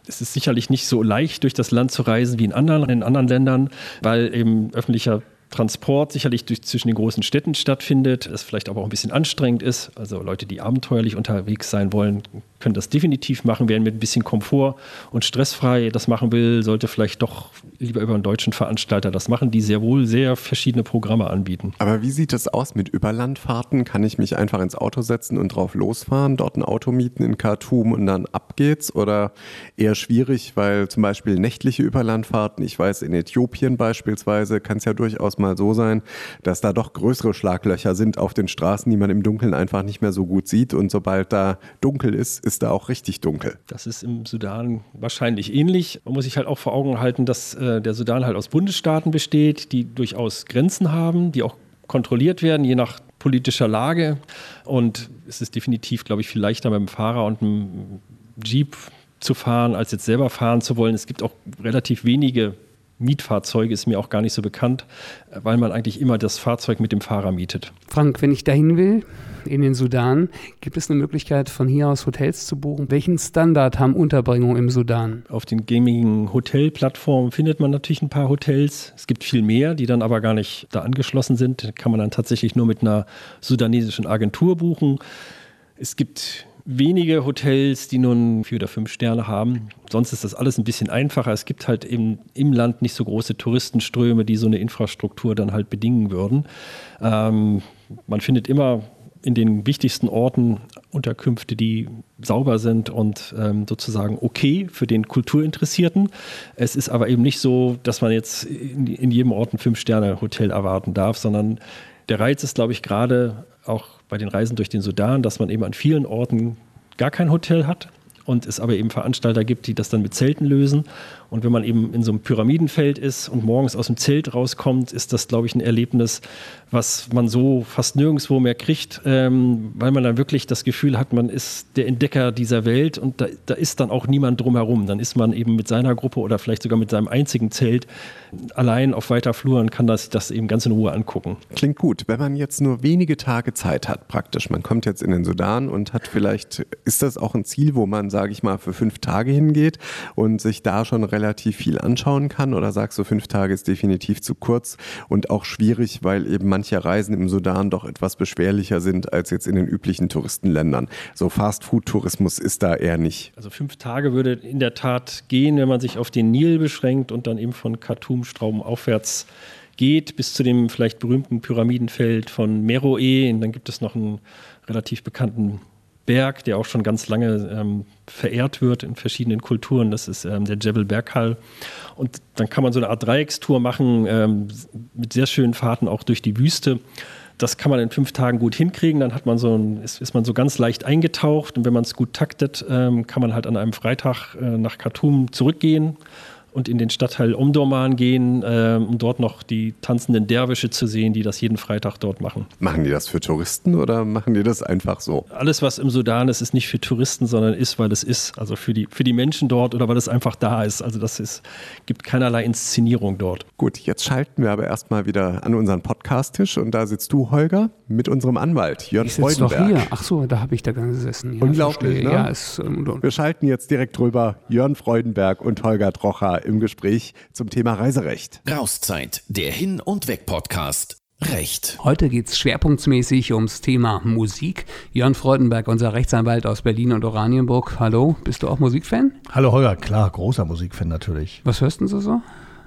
[0.06, 3.02] Es ist sicherlich nicht so leicht, durch das Land zu reisen wie in anderen, in
[3.02, 3.70] anderen Ländern,
[4.00, 8.84] weil eben öffentlicher Transport sicherlich durch, zwischen den großen Städten stattfindet, es vielleicht aber auch
[8.84, 9.90] ein bisschen anstrengend ist.
[9.96, 12.22] Also Leute, die abenteuerlich unterwegs sein wollen,
[12.60, 14.76] können das definitiv machen, wer mit ein bisschen Komfort
[15.10, 19.50] und stressfrei das machen will, sollte vielleicht doch lieber über einen deutschen Veranstalter das machen,
[19.50, 21.72] die sehr wohl sehr verschiedene Programme anbieten.
[21.78, 23.84] Aber wie sieht es aus mit Überlandfahrten?
[23.84, 27.38] Kann ich mich einfach ins Auto setzen und drauf losfahren, dort ein Auto mieten in
[27.38, 28.94] Khartoum und dann ab geht's?
[28.94, 29.32] Oder
[29.76, 34.94] eher schwierig, weil zum Beispiel nächtliche Überlandfahrten, ich weiß, in Äthiopien beispielsweise kann es ja
[34.94, 36.02] durchaus mal so sein,
[36.42, 40.00] dass da doch größere Schlaglöcher sind auf den Straßen, die man im Dunkeln einfach nicht
[40.00, 40.74] mehr so gut sieht.
[40.74, 43.58] Und sobald da dunkel ist, ist da auch richtig dunkel.
[43.66, 46.00] Das ist im Sudan wahrscheinlich ähnlich.
[46.04, 49.12] Man muss sich halt auch vor Augen halten, dass äh, der Sudan halt aus Bundesstaaten
[49.12, 51.54] besteht, die durchaus Grenzen haben, die auch
[51.86, 54.18] kontrolliert werden, je nach politischer Lage.
[54.64, 58.00] Und es ist definitiv, glaube ich, viel leichter mit dem Fahrer und einem
[58.42, 58.76] Jeep
[59.20, 60.94] zu fahren, als jetzt selber fahren zu wollen.
[60.94, 62.54] Es gibt auch relativ wenige
[62.98, 64.84] Mietfahrzeuge, ist mir auch gar nicht so bekannt,
[65.30, 67.72] weil man eigentlich immer das Fahrzeug mit dem Fahrer mietet.
[67.88, 69.04] Frank, wenn ich dahin will,
[69.48, 70.28] in den Sudan.
[70.60, 72.90] Gibt es eine Möglichkeit, von hier aus Hotels zu buchen?
[72.90, 75.24] Welchen Standard haben Unterbringungen im Sudan?
[75.28, 78.92] Auf den gängigen Hotelplattformen findet man natürlich ein paar Hotels.
[78.96, 81.72] Es gibt viel mehr, die dann aber gar nicht da angeschlossen sind.
[81.76, 83.06] Kann man dann tatsächlich nur mit einer
[83.40, 84.98] sudanesischen Agentur buchen.
[85.76, 89.70] Es gibt wenige Hotels, die nun vier oder fünf Sterne haben.
[89.90, 91.32] Sonst ist das alles ein bisschen einfacher.
[91.32, 95.52] Es gibt halt eben im Land nicht so große Touristenströme, die so eine Infrastruktur dann
[95.52, 96.44] halt bedingen würden.
[97.00, 97.62] Ähm,
[98.06, 98.82] man findet immer
[99.22, 100.58] in den wichtigsten Orten
[100.90, 101.88] Unterkünfte, die
[102.20, 106.10] sauber sind und ähm, sozusagen okay für den Kulturinteressierten.
[106.54, 110.50] Es ist aber eben nicht so, dass man jetzt in, in jedem Ort ein Fünf-Sterne-Hotel
[110.50, 111.60] erwarten darf, sondern
[112.10, 115.50] der Reiz ist, glaube ich, gerade auch bei den Reisen durch den Sudan, dass man
[115.50, 116.56] eben an vielen Orten
[116.96, 117.88] gar kein Hotel hat
[118.24, 120.84] und es aber eben Veranstalter gibt, die das dann mit Zelten lösen.
[121.30, 124.92] Und wenn man eben in so einem Pyramidenfeld ist und morgens aus dem Zelt rauskommt,
[124.92, 126.22] ist das, glaube ich, ein Erlebnis,
[126.70, 131.12] was man so fast nirgendwo mehr kriegt, ähm, weil man dann wirklich das Gefühl hat,
[131.12, 134.86] man ist der Entdecker dieser Welt und da, da ist dann auch niemand drumherum.
[134.86, 137.86] Dann ist man eben mit seiner Gruppe oder vielleicht sogar mit seinem einzigen Zelt
[138.54, 141.36] allein auf weiter Flur und kann das, das eben ganz in Ruhe angucken.
[141.54, 142.04] Klingt gut.
[142.06, 145.68] Wenn man jetzt nur wenige Tage Zeit hat, praktisch, man kommt jetzt in den Sudan
[145.68, 148.98] und hat vielleicht, ist das auch ein Ziel, wo man, sage ich mal, für fünf
[148.98, 149.78] Tage hingeht
[150.14, 151.17] und sich da schon relativ
[151.56, 152.54] viel anschauen kann?
[152.54, 154.76] Oder sagst du, fünf Tage ist definitiv zu kurz
[155.08, 159.46] und auch schwierig, weil eben manche Reisen im Sudan doch etwas beschwerlicher sind als jetzt
[159.46, 160.88] in den üblichen Touristenländern?
[161.14, 163.32] So Fast-Food-Tourismus ist da eher nicht.
[163.36, 167.12] Also fünf Tage würde in der Tat gehen, wenn man sich auf den Nil beschränkt
[167.12, 169.26] und dann eben von Khartoum Strom aufwärts
[169.76, 173.30] geht, bis zu dem vielleicht berühmten Pyramidenfeld von Meroe.
[173.30, 174.20] Und dann gibt es noch einen
[174.68, 175.60] relativ bekannten
[176.08, 179.90] Berg, der auch schon ganz lange ähm, verehrt wird in verschiedenen Kulturen.
[179.90, 181.36] Das ist ähm, der Jebel Berghal.
[181.96, 184.48] Und dann kann man so eine Art Dreieckstour machen ähm,
[184.94, 186.80] mit sehr schönen Fahrten auch durch die Wüste.
[187.36, 189.00] Das kann man in fünf Tagen gut hinkriegen.
[189.00, 191.58] Dann hat man so ein, ist, ist man so ganz leicht eingetaucht.
[191.58, 194.78] Und wenn man es gut taktet, ähm, kann man halt an einem Freitag äh, nach
[194.78, 195.98] Khartoum zurückgehen
[196.58, 201.12] und in den Stadtteil Omdurman gehen, äh, um dort noch die tanzenden Derwische zu sehen,
[201.12, 202.46] die das jeden Freitag dort machen.
[202.58, 205.24] Machen die das für Touristen oder machen die das einfach so?
[205.30, 208.38] Alles, was im Sudan ist, ist nicht für Touristen, sondern ist, weil es ist.
[208.38, 210.82] Also für die, für die Menschen dort oder weil es einfach da ist.
[210.82, 211.42] Also das ist,
[211.86, 213.46] gibt keinerlei Inszenierung dort.
[213.56, 217.70] Gut, jetzt schalten wir aber erstmal wieder an unseren Podcast-Tisch und da sitzt du, Holger,
[217.86, 219.58] mit unserem Anwalt, Jörn ich Freudenberg.
[219.58, 219.86] Doch hier.
[219.90, 221.34] Ach so, da habe ich da gesessen.
[221.34, 222.12] Ja, Unglaublich, ne?
[222.12, 224.36] Ja, es, ähm, wir schalten jetzt direkt rüber.
[224.48, 228.42] Jörn Freudenberg und Holger Trocher im Gespräch zum Thema Reiserecht.
[228.50, 230.98] Rauszeit, der Hin- und Weg-Podcast.
[231.20, 231.78] Recht.
[231.82, 234.66] Heute geht es schwerpunktmäßig ums Thema Musik.
[234.92, 237.78] Jörn Freudenberg, unser Rechtsanwalt aus Berlin und Oranienburg.
[237.78, 239.12] Hallo, bist du auch Musikfan?
[239.30, 241.42] Hallo Holger, klar, großer Musikfan natürlich.
[241.44, 242.22] Was hörst du so?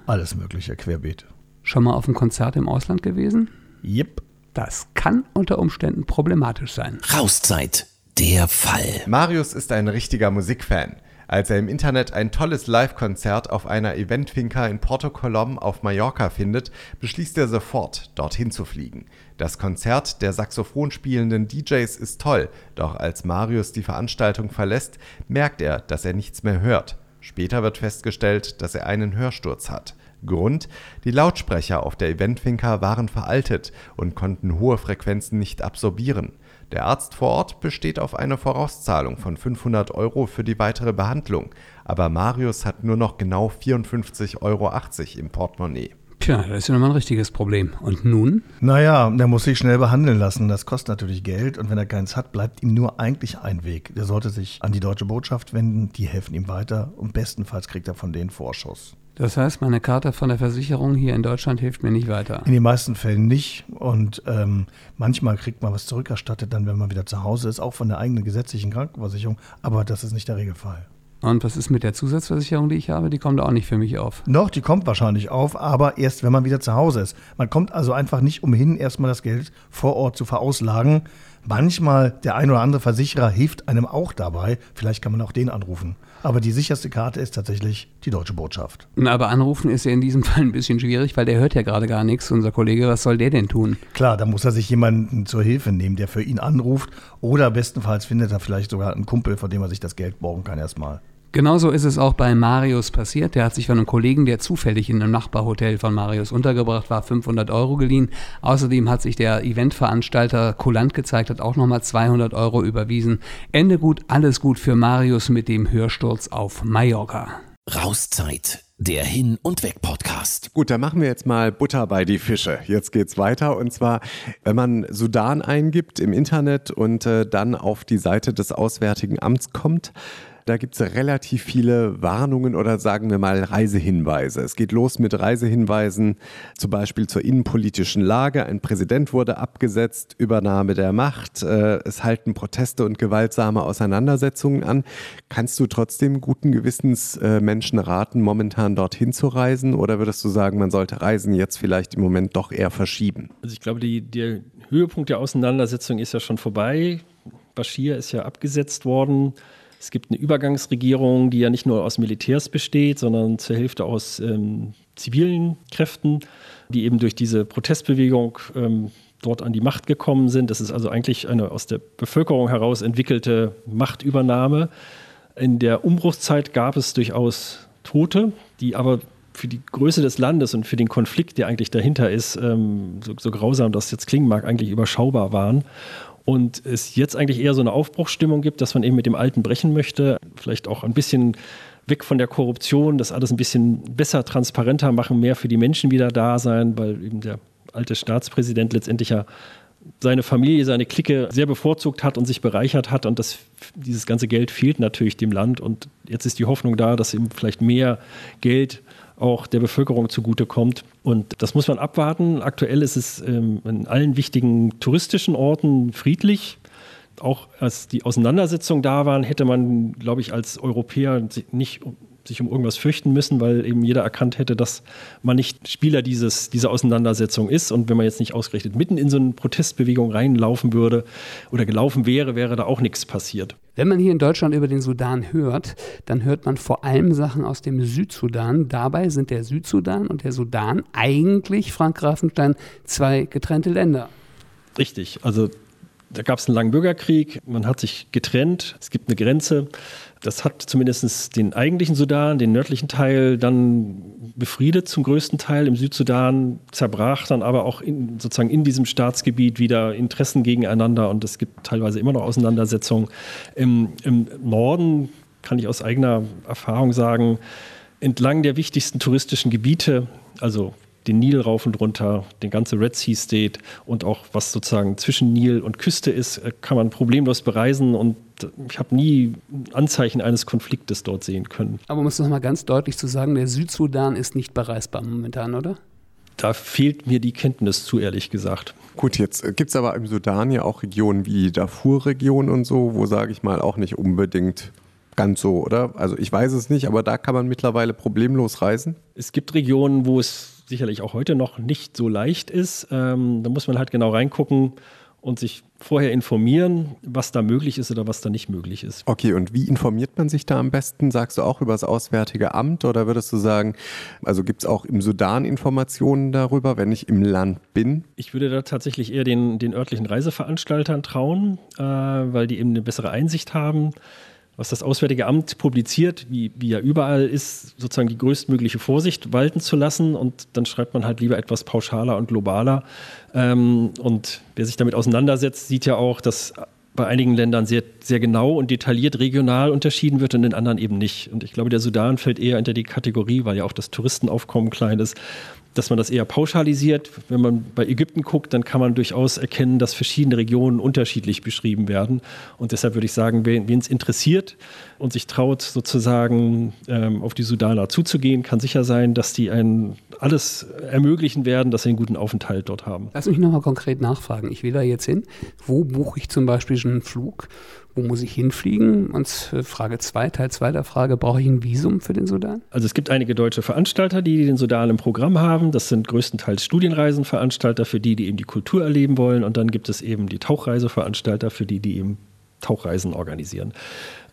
[0.05, 1.25] Alles mögliche, querbeet.
[1.63, 3.49] Schon mal auf einem Konzert im Ausland gewesen?
[3.83, 4.21] Yep.
[4.53, 6.99] Das kann unter Umständen problematisch sein.
[7.13, 7.87] Rauszeit,
[8.19, 9.01] der Fall.
[9.07, 10.97] Marius ist ein richtiger Musikfan.
[11.31, 16.29] Als er im Internet ein tolles Live-Konzert auf einer Eventfinca in Porto Colom auf Mallorca
[16.29, 19.05] findet, beschließt er sofort, dorthin zu fliegen.
[19.37, 25.61] Das Konzert der Saxophon spielenden DJs ist toll, doch als Marius die Veranstaltung verlässt, merkt
[25.61, 26.97] er, dass er nichts mehr hört.
[27.21, 29.95] Später wird festgestellt, dass er einen Hörsturz hat.
[30.25, 30.67] Grund:
[31.05, 36.33] Die Lautsprecher auf der Eventfinca waren veraltet und konnten hohe Frequenzen nicht absorbieren.
[36.71, 41.53] Der Arzt vor Ort besteht auf eine Vorauszahlung von 500 Euro für die weitere Behandlung,
[41.83, 44.71] aber Marius hat nur noch genau 54,80 Euro
[45.19, 45.91] im Portemonnaie.
[46.21, 47.73] Tja, das ist ja nochmal ein richtiges Problem.
[47.81, 48.43] Und nun?
[48.59, 50.47] Naja, der muss sich schnell behandeln lassen.
[50.47, 51.57] Das kostet natürlich Geld.
[51.57, 53.95] Und wenn er keins hat, bleibt ihm nur eigentlich ein Weg.
[53.95, 55.91] Der sollte sich an die deutsche Botschaft wenden.
[55.93, 56.93] Die helfen ihm weiter.
[56.95, 58.95] Und bestenfalls kriegt er von denen Vorschuss.
[59.15, 62.43] Das heißt, meine Karte von der Versicherung hier in Deutschland hilft mir nicht weiter.
[62.45, 63.65] In den meisten Fällen nicht.
[63.69, 67.73] Und ähm, manchmal kriegt man was zurückerstattet, dann, wenn man wieder zu Hause ist, auch
[67.73, 69.37] von der eigenen gesetzlichen Krankenversicherung.
[69.61, 70.87] Aber das ist nicht der Regelfall.
[71.21, 73.11] Und was ist mit der Zusatzversicherung, die ich habe?
[73.11, 74.23] Die kommt auch nicht für mich auf.
[74.25, 77.15] Doch, die kommt wahrscheinlich auf, aber erst, wenn man wieder zu Hause ist.
[77.37, 81.03] Man kommt also einfach nicht umhin, erstmal das Geld vor Ort zu verauslagen.
[81.45, 84.57] Manchmal der ein oder andere Versicherer hilft einem auch dabei.
[84.73, 85.95] Vielleicht kann man auch den anrufen.
[86.23, 88.87] Aber die sicherste Karte ist tatsächlich die deutsche Botschaft.
[89.03, 91.87] Aber anrufen ist ja in diesem Fall ein bisschen schwierig, weil der hört ja gerade
[91.87, 92.31] gar nichts.
[92.31, 93.77] Unser Kollege, was soll der denn tun?
[93.93, 96.89] Klar, da muss er sich jemanden zur Hilfe nehmen, der für ihn anruft.
[97.21, 100.43] Oder bestenfalls findet er vielleicht sogar einen Kumpel, von dem er sich das Geld borgen
[100.43, 101.01] kann erstmal.
[101.33, 103.35] Genauso ist es auch bei Marius passiert.
[103.35, 107.03] Der hat sich von einem Kollegen, der zufällig in einem Nachbarhotel von Marius untergebracht war,
[107.03, 108.09] 500 Euro geliehen.
[108.41, 113.21] Außerdem hat sich der Eventveranstalter kulant gezeigt, hat auch nochmal 200 Euro überwiesen.
[113.53, 117.29] Ende gut, alles gut für Marius mit dem Hörsturz auf Mallorca.
[117.73, 118.65] Rauszeit.
[118.77, 120.53] Der Hin- und Weg-Podcast.
[120.53, 122.59] Gut, dann machen wir jetzt mal Butter bei die Fische.
[122.65, 123.55] Jetzt geht's weiter.
[123.55, 124.01] Und zwar,
[124.43, 129.51] wenn man Sudan eingibt im Internet und äh, dann auf die Seite des Auswärtigen Amts
[129.53, 129.93] kommt,
[130.45, 134.41] da gibt es relativ viele Warnungen oder sagen wir mal Reisehinweise.
[134.41, 136.17] Es geht los mit Reisehinweisen,
[136.57, 138.45] zum Beispiel zur innenpolitischen Lage.
[138.45, 141.43] Ein Präsident wurde abgesetzt, Übernahme der Macht.
[141.43, 144.83] Äh, es halten Proteste und gewaltsame Auseinandersetzungen an.
[145.29, 149.73] Kannst du trotzdem guten Gewissens äh, Menschen raten, momentan dorthin zu reisen?
[149.73, 153.29] Oder würdest du sagen, man sollte Reisen jetzt vielleicht im Moment doch eher verschieben?
[153.41, 157.01] Also ich glaube, die, der Höhepunkt der Auseinandersetzung ist ja schon vorbei.
[157.55, 159.33] Bashir ist ja abgesetzt worden.
[159.81, 164.19] Es gibt eine Übergangsregierung, die ja nicht nur aus Militärs besteht, sondern zur Hälfte aus
[164.19, 166.19] ähm, zivilen Kräften,
[166.69, 168.91] die eben durch diese Protestbewegung ähm,
[169.23, 170.51] dort an die Macht gekommen sind.
[170.51, 174.69] Das ist also eigentlich eine aus der Bevölkerung heraus entwickelte Machtübernahme.
[175.35, 178.99] In der Umbruchszeit gab es durchaus Tote, die aber
[179.33, 183.13] für die Größe des Landes und für den Konflikt, der eigentlich dahinter ist, ähm, so,
[183.19, 185.63] so grausam das jetzt klingen mag, eigentlich überschaubar waren
[186.25, 189.43] und es jetzt eigentlich eher so eine Aufbruchsstimmung gibt, dass man eben mit dem Alten
[189.43, 191.35] brechen möchte, vielleicht auch ein bisschen
[191.87, 195.91] weg von der Korruption, das alles ein bisschen besser, transparenter machen, mehr für die Menschen
[195.91, 197.39] wieder da sein, weil eben der
[197.73, 199.25] alte Staatspräsident letztendlich ja
[199.99, 203.39] seine Familie, seine Clique sehr bevorzugt hat und sich bereichert hat und das,
[203.75, 207.29] dieses ganze Geld fehlt natürlich dem Land und jetzt ist die Hoffnung da, dass eben
[207.31, 207.97] vielleicht mehr
[208.41, 208.83] Geld
[209.21, 210.83] auch der Bevölkerung zugutekommt.
[211.03, 212.41] Und das muss man abwarten.
[212.41, 216.57] Aktuell ist es ähm, in allen wichtigen touristischen Orten friedlich.
[217.19, 221.81] Auch als die Auseinandersetzungen da waren, hätte man, glaube ich, als Europäer nicht
[222.27, 224.83] sich um irgendwas fürchten müssen, weil eben jeder erkannt hätte, dass
[225.23, 227.71] man nicht Spieler dieses, dieser Auseinandersetzung ist.
[227.71, 231.03] Und wenn man jetzt nicht ausgerechnet mitten in so eine Protestbewegung reinlaufen würde
[231.51, 233.55] oder gelaufen wäre, wäre da auch nichts passiert.
[233.75, 237.45] Wenn man hier in Deutschland über den Sudan hört, dann hört man vor allem Sachen
[237.45, 238.67] aus dem Südsudan.
[238.67, 244.09] Dabei sind der Südsudan und der Sudan eigentlich, Frank Grafenstein, zwei getrennte Länder.
[244.77, 245.49] Richtig, also
[246.13, 249.67] da gab es einen langen Bürgerkrieg, man hat sich getrennt, es gibt eine Grenze.
[250.21, 254.03] Das hat zumindest den eigentlichen Sudan, den nördlichen Teil, dann
[254.35, 255.65] befriedet zum größten Teil.
[255.65, 261.23] Im Südsudan zerbrach dann aber auch in, sozusagen in diesem Staatsgebiet wieder Interessen gegeneinander und
[261.23, 263.07] es gibt teilweise immer noch Auseinandersetzungen.
[263.55, 265.09] Im, im Norden
[265.41, 267.39] kann ich aus eigener Erfahrung sagen,
[267.99, 270.07] entlang der wichtigsten touristischen Gebiete,
[270.39, 270.73] also
[271.07, 275.33] den Nil rauf und runter, den ganze Red Sea State und auch was sozusagen zwischen
[275.33, 278.15] Nil und Küste ist, äh, kann man problemlos bereisen und
[278.69, 279.33] ich habe nie
[279.71, 281.79] Anzeichen eines Konfliktes dort sehen können.
[281.87, 285.77] Aber um es nochmal ganz deutlich zu sagen, der Südsudan ist nicht bereisbar momentan, oder?
[286.37, 288.73] Da fehlt mir die Kenntnis zu, ehrlich gesagt.
[288.95, 292.65] Gut, jetzt äh, gibt es aber im Sudan ja auch Regionen wie die Darfur-Region und
[292.65, 294.71] so, wo, sage ich mal, auch nicht unbedingt
[295.15, 295.93] ganz so, oder?
[295.95, 298.95] Also ich weiß es nicht, aber da kann man mittlerweile problemlos reisen.
[299.13, 302.87] Es gibt Regionen, wo es sicherlich auch heute noch nicht so leicht ist.
[302.89, 304.73] Ähm, da muss man halt genau reingucken
[305.21, 309.03] und sich vorher informieren, was da möglich ist oder was da nicht möglich ist.
[309.05, 311.11] Okay, und wie informiert man sich da am besten?
[311.11, 313.75] Sagst du auch über das Auswärtige Amt oder würdest du sagen,
[314.23, 318.03] also gibt es auch im Sudan Informationen darüber, wenn ich im Land bin?
[318.15, 322.81] Ich würde da tatsächlich eher den, den örtlichen Reiseveranstaltern trauen, äh, weil die eben eine
[322.81, 323.91] bessere Einsicht haben.
[324.57, 329.59] Was das Auswärtige Amt publiziert, wie, wie ja überall ist, sozusagen die größtmögliche Vorsicht walten
[329.59, 330.15] zu lassen.
[330.15, 332.83] Und dann schreibt man halt lieber etwas pauschaler und globaler.
[333.33, 336.53] Ähm, und wer sich damit auseinandersetzt, sieht ja auch, dass
[336.93, 340.97] bei einigen Ländern sehr, sehr genau und detailliert regional unterschieden wird und in anderen eben
[340.97, 341.31] nicht.
[341.31, 344.69] Und ich glaube, der Sudan fällt eher unter die Kategorie, weil ja auch das Touristenaufkommen
[344.69, 345.15] klein ist,
[345.73, 347.09] dass man das eher pauschalisiert.
[347.29, 351.87] Wenn man bei Ägypten guckt, dann kann man durchaus erkennen, dass verschiedene Regionen unterschiedlich beschrieben
[351.87, 352.21] werden.
[352.57, 354.57] Und deshalb würde ich sagen, wen es interessiert
[354.99, 359.95] und sich traut, sozusagen ähm, auf die Sudaner zuzugehen, kann sicher sein, dass die ein,
[360.19, 363.09] alles ermöglichen werden, dass sie einen guten Aufenthalt dort haben.
[363.13, 364.51] Lass mich nochmal konkret nachfragen.
[364.51, 365.23] Ich will da jetzt hin.
[365.65, 367.47] Wo buche ich zum Beispiel schon einen Flug?
[367.95, 369.07] Wo muss ich hinfliegen?
[369.07, 372.61] Und äh, Frage 2, Teil 2 der Frage, brauche ich ein Visum für den Sudan?
[372.69, 375.71] Also es gibt einige deutsche Veranstalter, die den Sudan im Programm haben.
[375.71, 379.43] Das sind größtenteils Studienreisenveranstalter für die, die eben die Kultur erleben wollen.
[379.43, 382.17] Und dann gibt es eben die Tauchreiseveranstalter für die, die eben
[382.61, 383.73] Tauchreisen organisieren.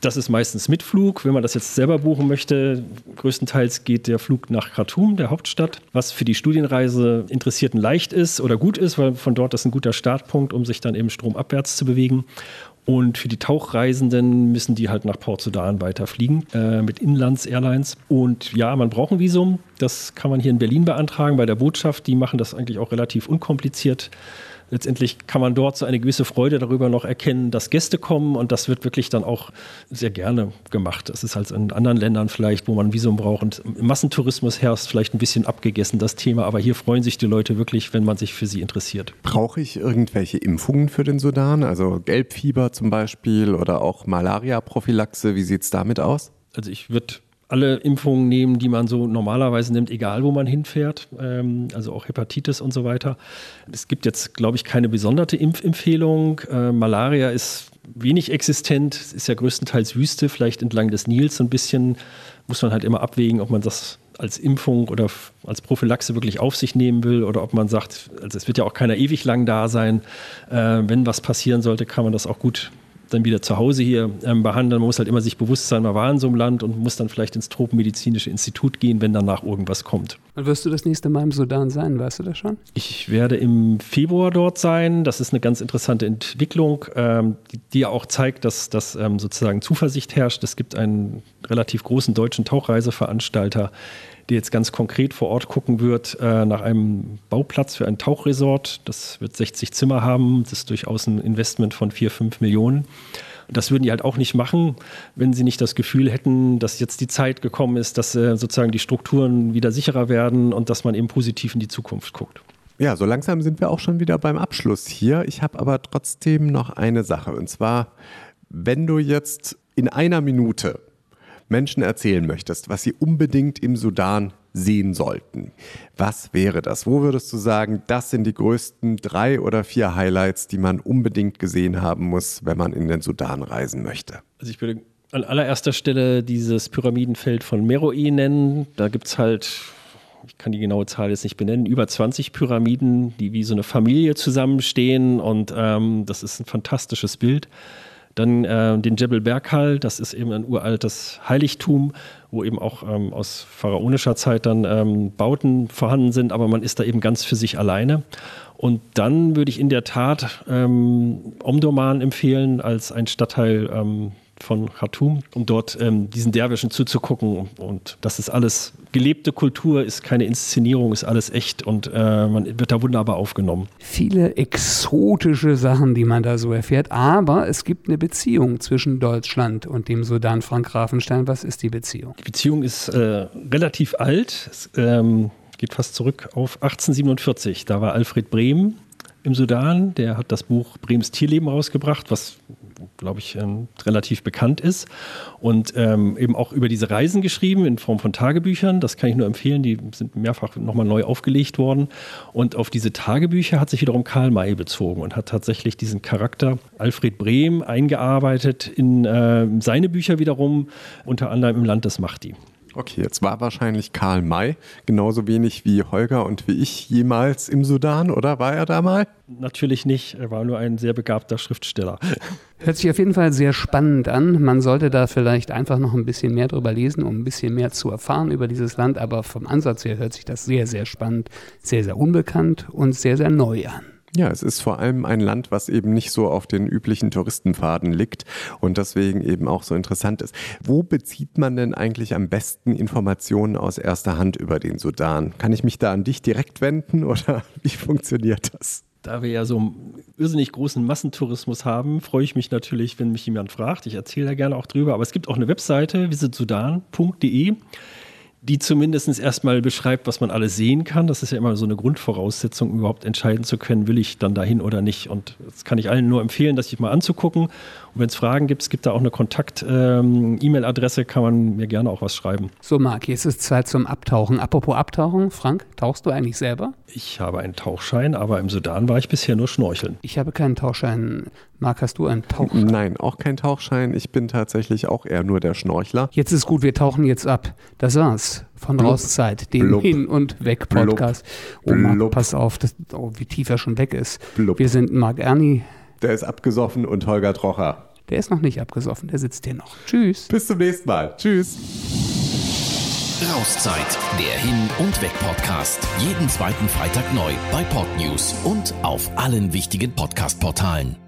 [0.00, 1.24] Das ist meistens mit Flug.
[1.24, 2.84] Wenn man das jetzt selber buchen möchte,
[3.16, 8.40] größtenteils geht der Flug nach Khartoum, der Hauptstadt, was für die Studienreise Interessierten leicht ist
[8.40, 11.76] oder gut ist, weil von dort ist ein guter Startpunkt, um sich dann eben stromabwärts
[11.76, 12.24] zu bewegen.
[12.88, 17.98] Und für die Tauchreisenden müssen die halt nach Port Sudan weiterfliegen äh, mit Inlands-Airlines.
[18.08, 19.58] Und ja, man braucht ein Visum.
[19.76, 22.06] Das kann man hier in Berlin beantragen bei der Botschaft.
[22.06, 24.10] Die machen das eigentlich auch relativ unkompliziert
[24.70, 28.52] letztendlich kann man dort so eine gewisse Freude darüber noch erkennen, dass Gäste kommen und
[28.52, 29.50] das wird wirklich dann auch
[29.90, 31.08] sehr gerne gemacht.
[31.08, 34.62] Das ist halt in anderen Ländern vielleicht, wo man ein Visum braucht und im Massentourismus
[34.62, 38.04] herrscht vielleicht ein bisschen abgegessen das Thema, aber hier freuen sich die Leute wirklich, wenn
[38.04, 39.14] man sich für sie interessiert.
[39.22, 45.34] Brauche ich irgendwelche Impfungen für den Sudan, also Gelbfieber zum Beispiel oder auch Malaria-Prophylaxe?
[45.34, 46.32] Wie sieht es damit aus?
[46.54, 47.14] Also ich würde
[47.48, 52.06] alle Impfungen nehmen, die man so normalerweise nimmt, egal wo man hinfährt, ähm, also auch
[52.06, 53.16] Hepatitis und so weiter.
[53.72, 56.40] Es gibt jetzt, glaube ich, keine besondere Impfempfehlung.
[56.50, 61.48] Äh, Malaria ist wenig existent, ist ja größtenteils Wüste, vielleicht entlang des Nils so ein
[61.48, 61.96] bisschen.
[62.46, 65.06] Muss man halt immer abwägen, ob man das als Impfung oder
[65.46, 68.64] als Prophylaxe wirklich auf sich nehmen will oder ob man sagt, also es wird ja
[68.64, 70.02] auch keiner ewig lang da sein.
[70.50, 72.70] Äh, wenn was passieren sollte, kann man das auch gut
[73.10, 74.80] dann wieder zu Hause hier ähm, behandeln.
[74.80, 76.96] Man muss halt immer sich bewusst sein, man war in so einem Land und muss
[76.96, 80.18] dann vielleicht ins Tropenmedizinische Institut gehen, wenn danach irgendwas kommt.
[80.34, 81.98] Wann wirst du das nächste Mal im Sudan sein?
[81.98, 82.58] Weißt du das schon?
[82.74, 85.04] Ich werde im Februar dort sein.
[85.04, 89.62] Das ist eine ganz interessante Entwicklung, ähm, die, die auch zeigt, dass, dass ähm, sozusagen
[89.62, 90.44] Zuversicht herrscht.
[90.44, 93.72] Es gibt einen relativ großen deutschen Tauchreiseveranstalter,
[94.28, 98.86] der jetzt ganz konkret vor Ort gucken wird äh, nach einem Bauplatz für ein Tauchresort.
[98.86, 100.42] Das wird 60 Zimmer haben.
[100.44, 102.84] Das ist durchaus ein Investment von 4, 5 Millionen.
[103.50, 104.76] Das würden die halt auch nicht machen,
[105.16, 108.72] wenn sie nicht das Gefühl hätten, dass jetzt die Zeit gekommen ist, dass äh, sozusagen
[108.72, 112.42] die Strukturen wieder sicherer werden und dass man eben positiv in die Zukunft guckt.
[112.78, 115.24] Ja, so langsam sind wir auch schon wieder beim Abschluss hier.
[115.26, 117.32] Ich habe aber trotzdem noch eine Sache.
[117.32, 117.88] Und zwar,
[118.50, 120.80] wenn du jetzt in einer Minute
[121.48, 125.52] Menschen erzählen möchtest, was sie unbedingt im Sudan sehen sollten,
[125.96, 126.86] was wäre das?
[126.86, 131.38] Wo würdest du sagen, das sind die größten drei oder vier Highlights, die man unbedingt
[131.38, 134.20] gesehen haben muss, wenn man in den Sudan reisen möchte?
[134.38, 134.80] Also ich würde
[135.12, 138.66] an allererster Stelle dieses Pyramidenfeld von Meroe nennen.
[138.76, 139.48] Da gibt es halt
[140.26, 143.62] ich kann die genaue Zahl jetzt nicht benennen, über 20 Pyramiden, die wie so eine
[143.62, 147.48] Familie zusammenstehen und ähm, das ist ein fantastisches Bild.
[148.14, 151.92] Dann äh, den Jebel Berghal, das ist eben ein uraltes Heiligtum,
[152.30, 156.80] wo eben auch ähm, aus pharaonischer Zeit dann ähm, Bauten vorhanden sind, aber man ist
[156.80, 158.02] da eben ganz für sich alleine.
[158.56, 164.72] Und dann würde ich in der Tat ähm, Omdurman empfehlen als ein Stadtteil ähm, von
[164.72, 167.48] Khartoum, um dort ähm, diesen Derwischen zuzugucken.
[167.58, 172.46] Und das ist alles gelebte Kultur, ist keine Inszenierung, ist alles echt und äh, man
[172.58, 173.68] wird da wunderbar aufgenommen.
[173.78, 179.66] Viele exotische Sachen, die man da so erfährt, aber es gibt eine Beziehung zwischen Deutschland
[179.66, 181.26] und dem Sudan Frank Grafenstein.
[181.28, 182.14] Was ist die Beziehung?
[182.18, 184.48] Die Beziehung ist äh, relativ alt.
[184.50, 187.64] Es ähm, geht fast zurück auf 1847.
[187.64, 188.74] Da war Alfred Brehm
[189.24, 192.36] im Sudan, der hat das Buch Brems Tierleben rausgebracht, was
[192.96, 194.88] glaube ich, ähm, relativ bekannt ist.
[195.40, 198.80] Und ähm, eben auch über diese Reisen geschrieben in Form von Tagebüchern.
[198.80, 199.62] Das kann ich nur empfehlen.
[199.62, 201.88] Die sind mehrfach nochmal neu aufgelegt worden.
[202.32, 206.58] Und auf diese Tagebücher hat sich wiederum Karl May bezogen und hat tatsächlich diesen Charakter
[206.78, 210.68] Alfred Brehm eingearbeitet in äh, seine Bücher wiederum,
[211.04, 212.34] unter anderem im Land des Mahdi.
[212.78, 217.64] Okay, jetzt war wahrscheinlich Karl May genauso wenig wie Holger und wie ich jemals im
[217.64, 219.08] Sudan, oder war er da mal?
[219.26, 221.98] Natürlich nicht, er war nur ein sehr begabter Schriftsteller.
[222.58, 224.40] Hört sich auf jeden Fall sehr spannend an.
[224.40, 227.72] Man sollte da vielleicht einfach noch ein bisschen mehr drüber lesen, um ein bisschen mehr
[227.72, 231.30] zu erfahren über dieses Land, aber vom Ansatz her hört sich das sehr, sehr spannend,
[231.60, 233.97] sehr, sehr unbekannt und sehr, sehr neu an.
[234.16, 237.92] Ja, es ist vor allem ein Land, was eben nicht so auf den üblichen Touristenpfaden
[237.92, 238.24] liegt
[238.60, 240.34] und deswegen eben auch so interessant ist.
[240.62, 245.34] Wo bezieht man denn eigentlich am besten Informationen aus erster Hand über den Sudan?
[245.38, 248.84] Kann ich mich da an dich direkt wenden oder wie funktioniert das?
[249.02, 253.24] Da wir ja so einen irrsinnig großen Massentourismus haben, freue ich mich natürlich, wenn mich
[253.24, 253.86] jemand fragt.
[253.86, 254.94] Ich erzähle da gerne auch drüber.
[254.94, 257.54] Aber es gibt auch eine Webseite, visitsudan.de
[258.48, 261.06] die zumindest erstmal beschreibt, was man alles sehen kann.
[261.06, 264.34] Das ist ja immer so eine Grundvoraussetzung, um überhaupt entscheiden zu können, will ich dann
[264.34, 265.10] dahin oder nicht.
[265.10, 267.42] Und das kann ich allen nur empfehlen, das sich mal anzugucken.
[267.42, 267.50] Und
[267.94, 271.90] wenn es Fragen gibt, es gibt da auch eine Kontakt-E-Mail-Adresse, ähm, kann man mir gerne
[271.90, 272.50] auch was schreiben.
[272.60, 274.40] So, Marc, jetzt ist Zeit zum Abtauchen.
[274.40, 276.72] Apropos Abtauchen, Frank, tauchst du eigentlich selber?
[276.86, 279.98] Ich habe einen Tauchschein, aber im Sudan war ich bisher nur schnorcheln.
[280.00, 281.26] Ich habe keinen Tauchschein.
[281.60, 282.66] Marc, hast du einen Tauchschein?
[282.66, 283.92] Nein, auch kein Tauchschein.
[283.92, 286.08] Ich bin tatsächlich auch eher nur der Schnorchler.
[286.12, 287.52] Jetzt ist gut, wir tauchen jetzt ab.
[287.78, 288.92] Das war's von Blub.
[288.92, 289.82] Rauszeit, dem Blub.
[289.82, 291.24] Hin- und Weg-Podcast.
[291.64, 294.20] Oh, Marc, pass auf, das, oh, wie tief er schon weg ist.
[294.36, 294.60] Blub.
[294.60, 295.64] Wir sind Marc Erni.
[296.00, 297.88] Der ist abgesoffen und Holger Trocher.
[298.08, 299.74] Der ist noch nicht abgesoffen, der sitzt hier noch.
[299.86, 300.28] Tschüss.
[300.28, 301.14] Bis zum nächsten Mal.
[301.16, 301.56] Tschüss.
[303.34, 305.80] Rauszeit, der Hin- und Weg-Podcast.
[305.98, 311.07] Jeden zweiten Freitag neu bei Podnews und auf allen wichtigen Podcast-Portalen.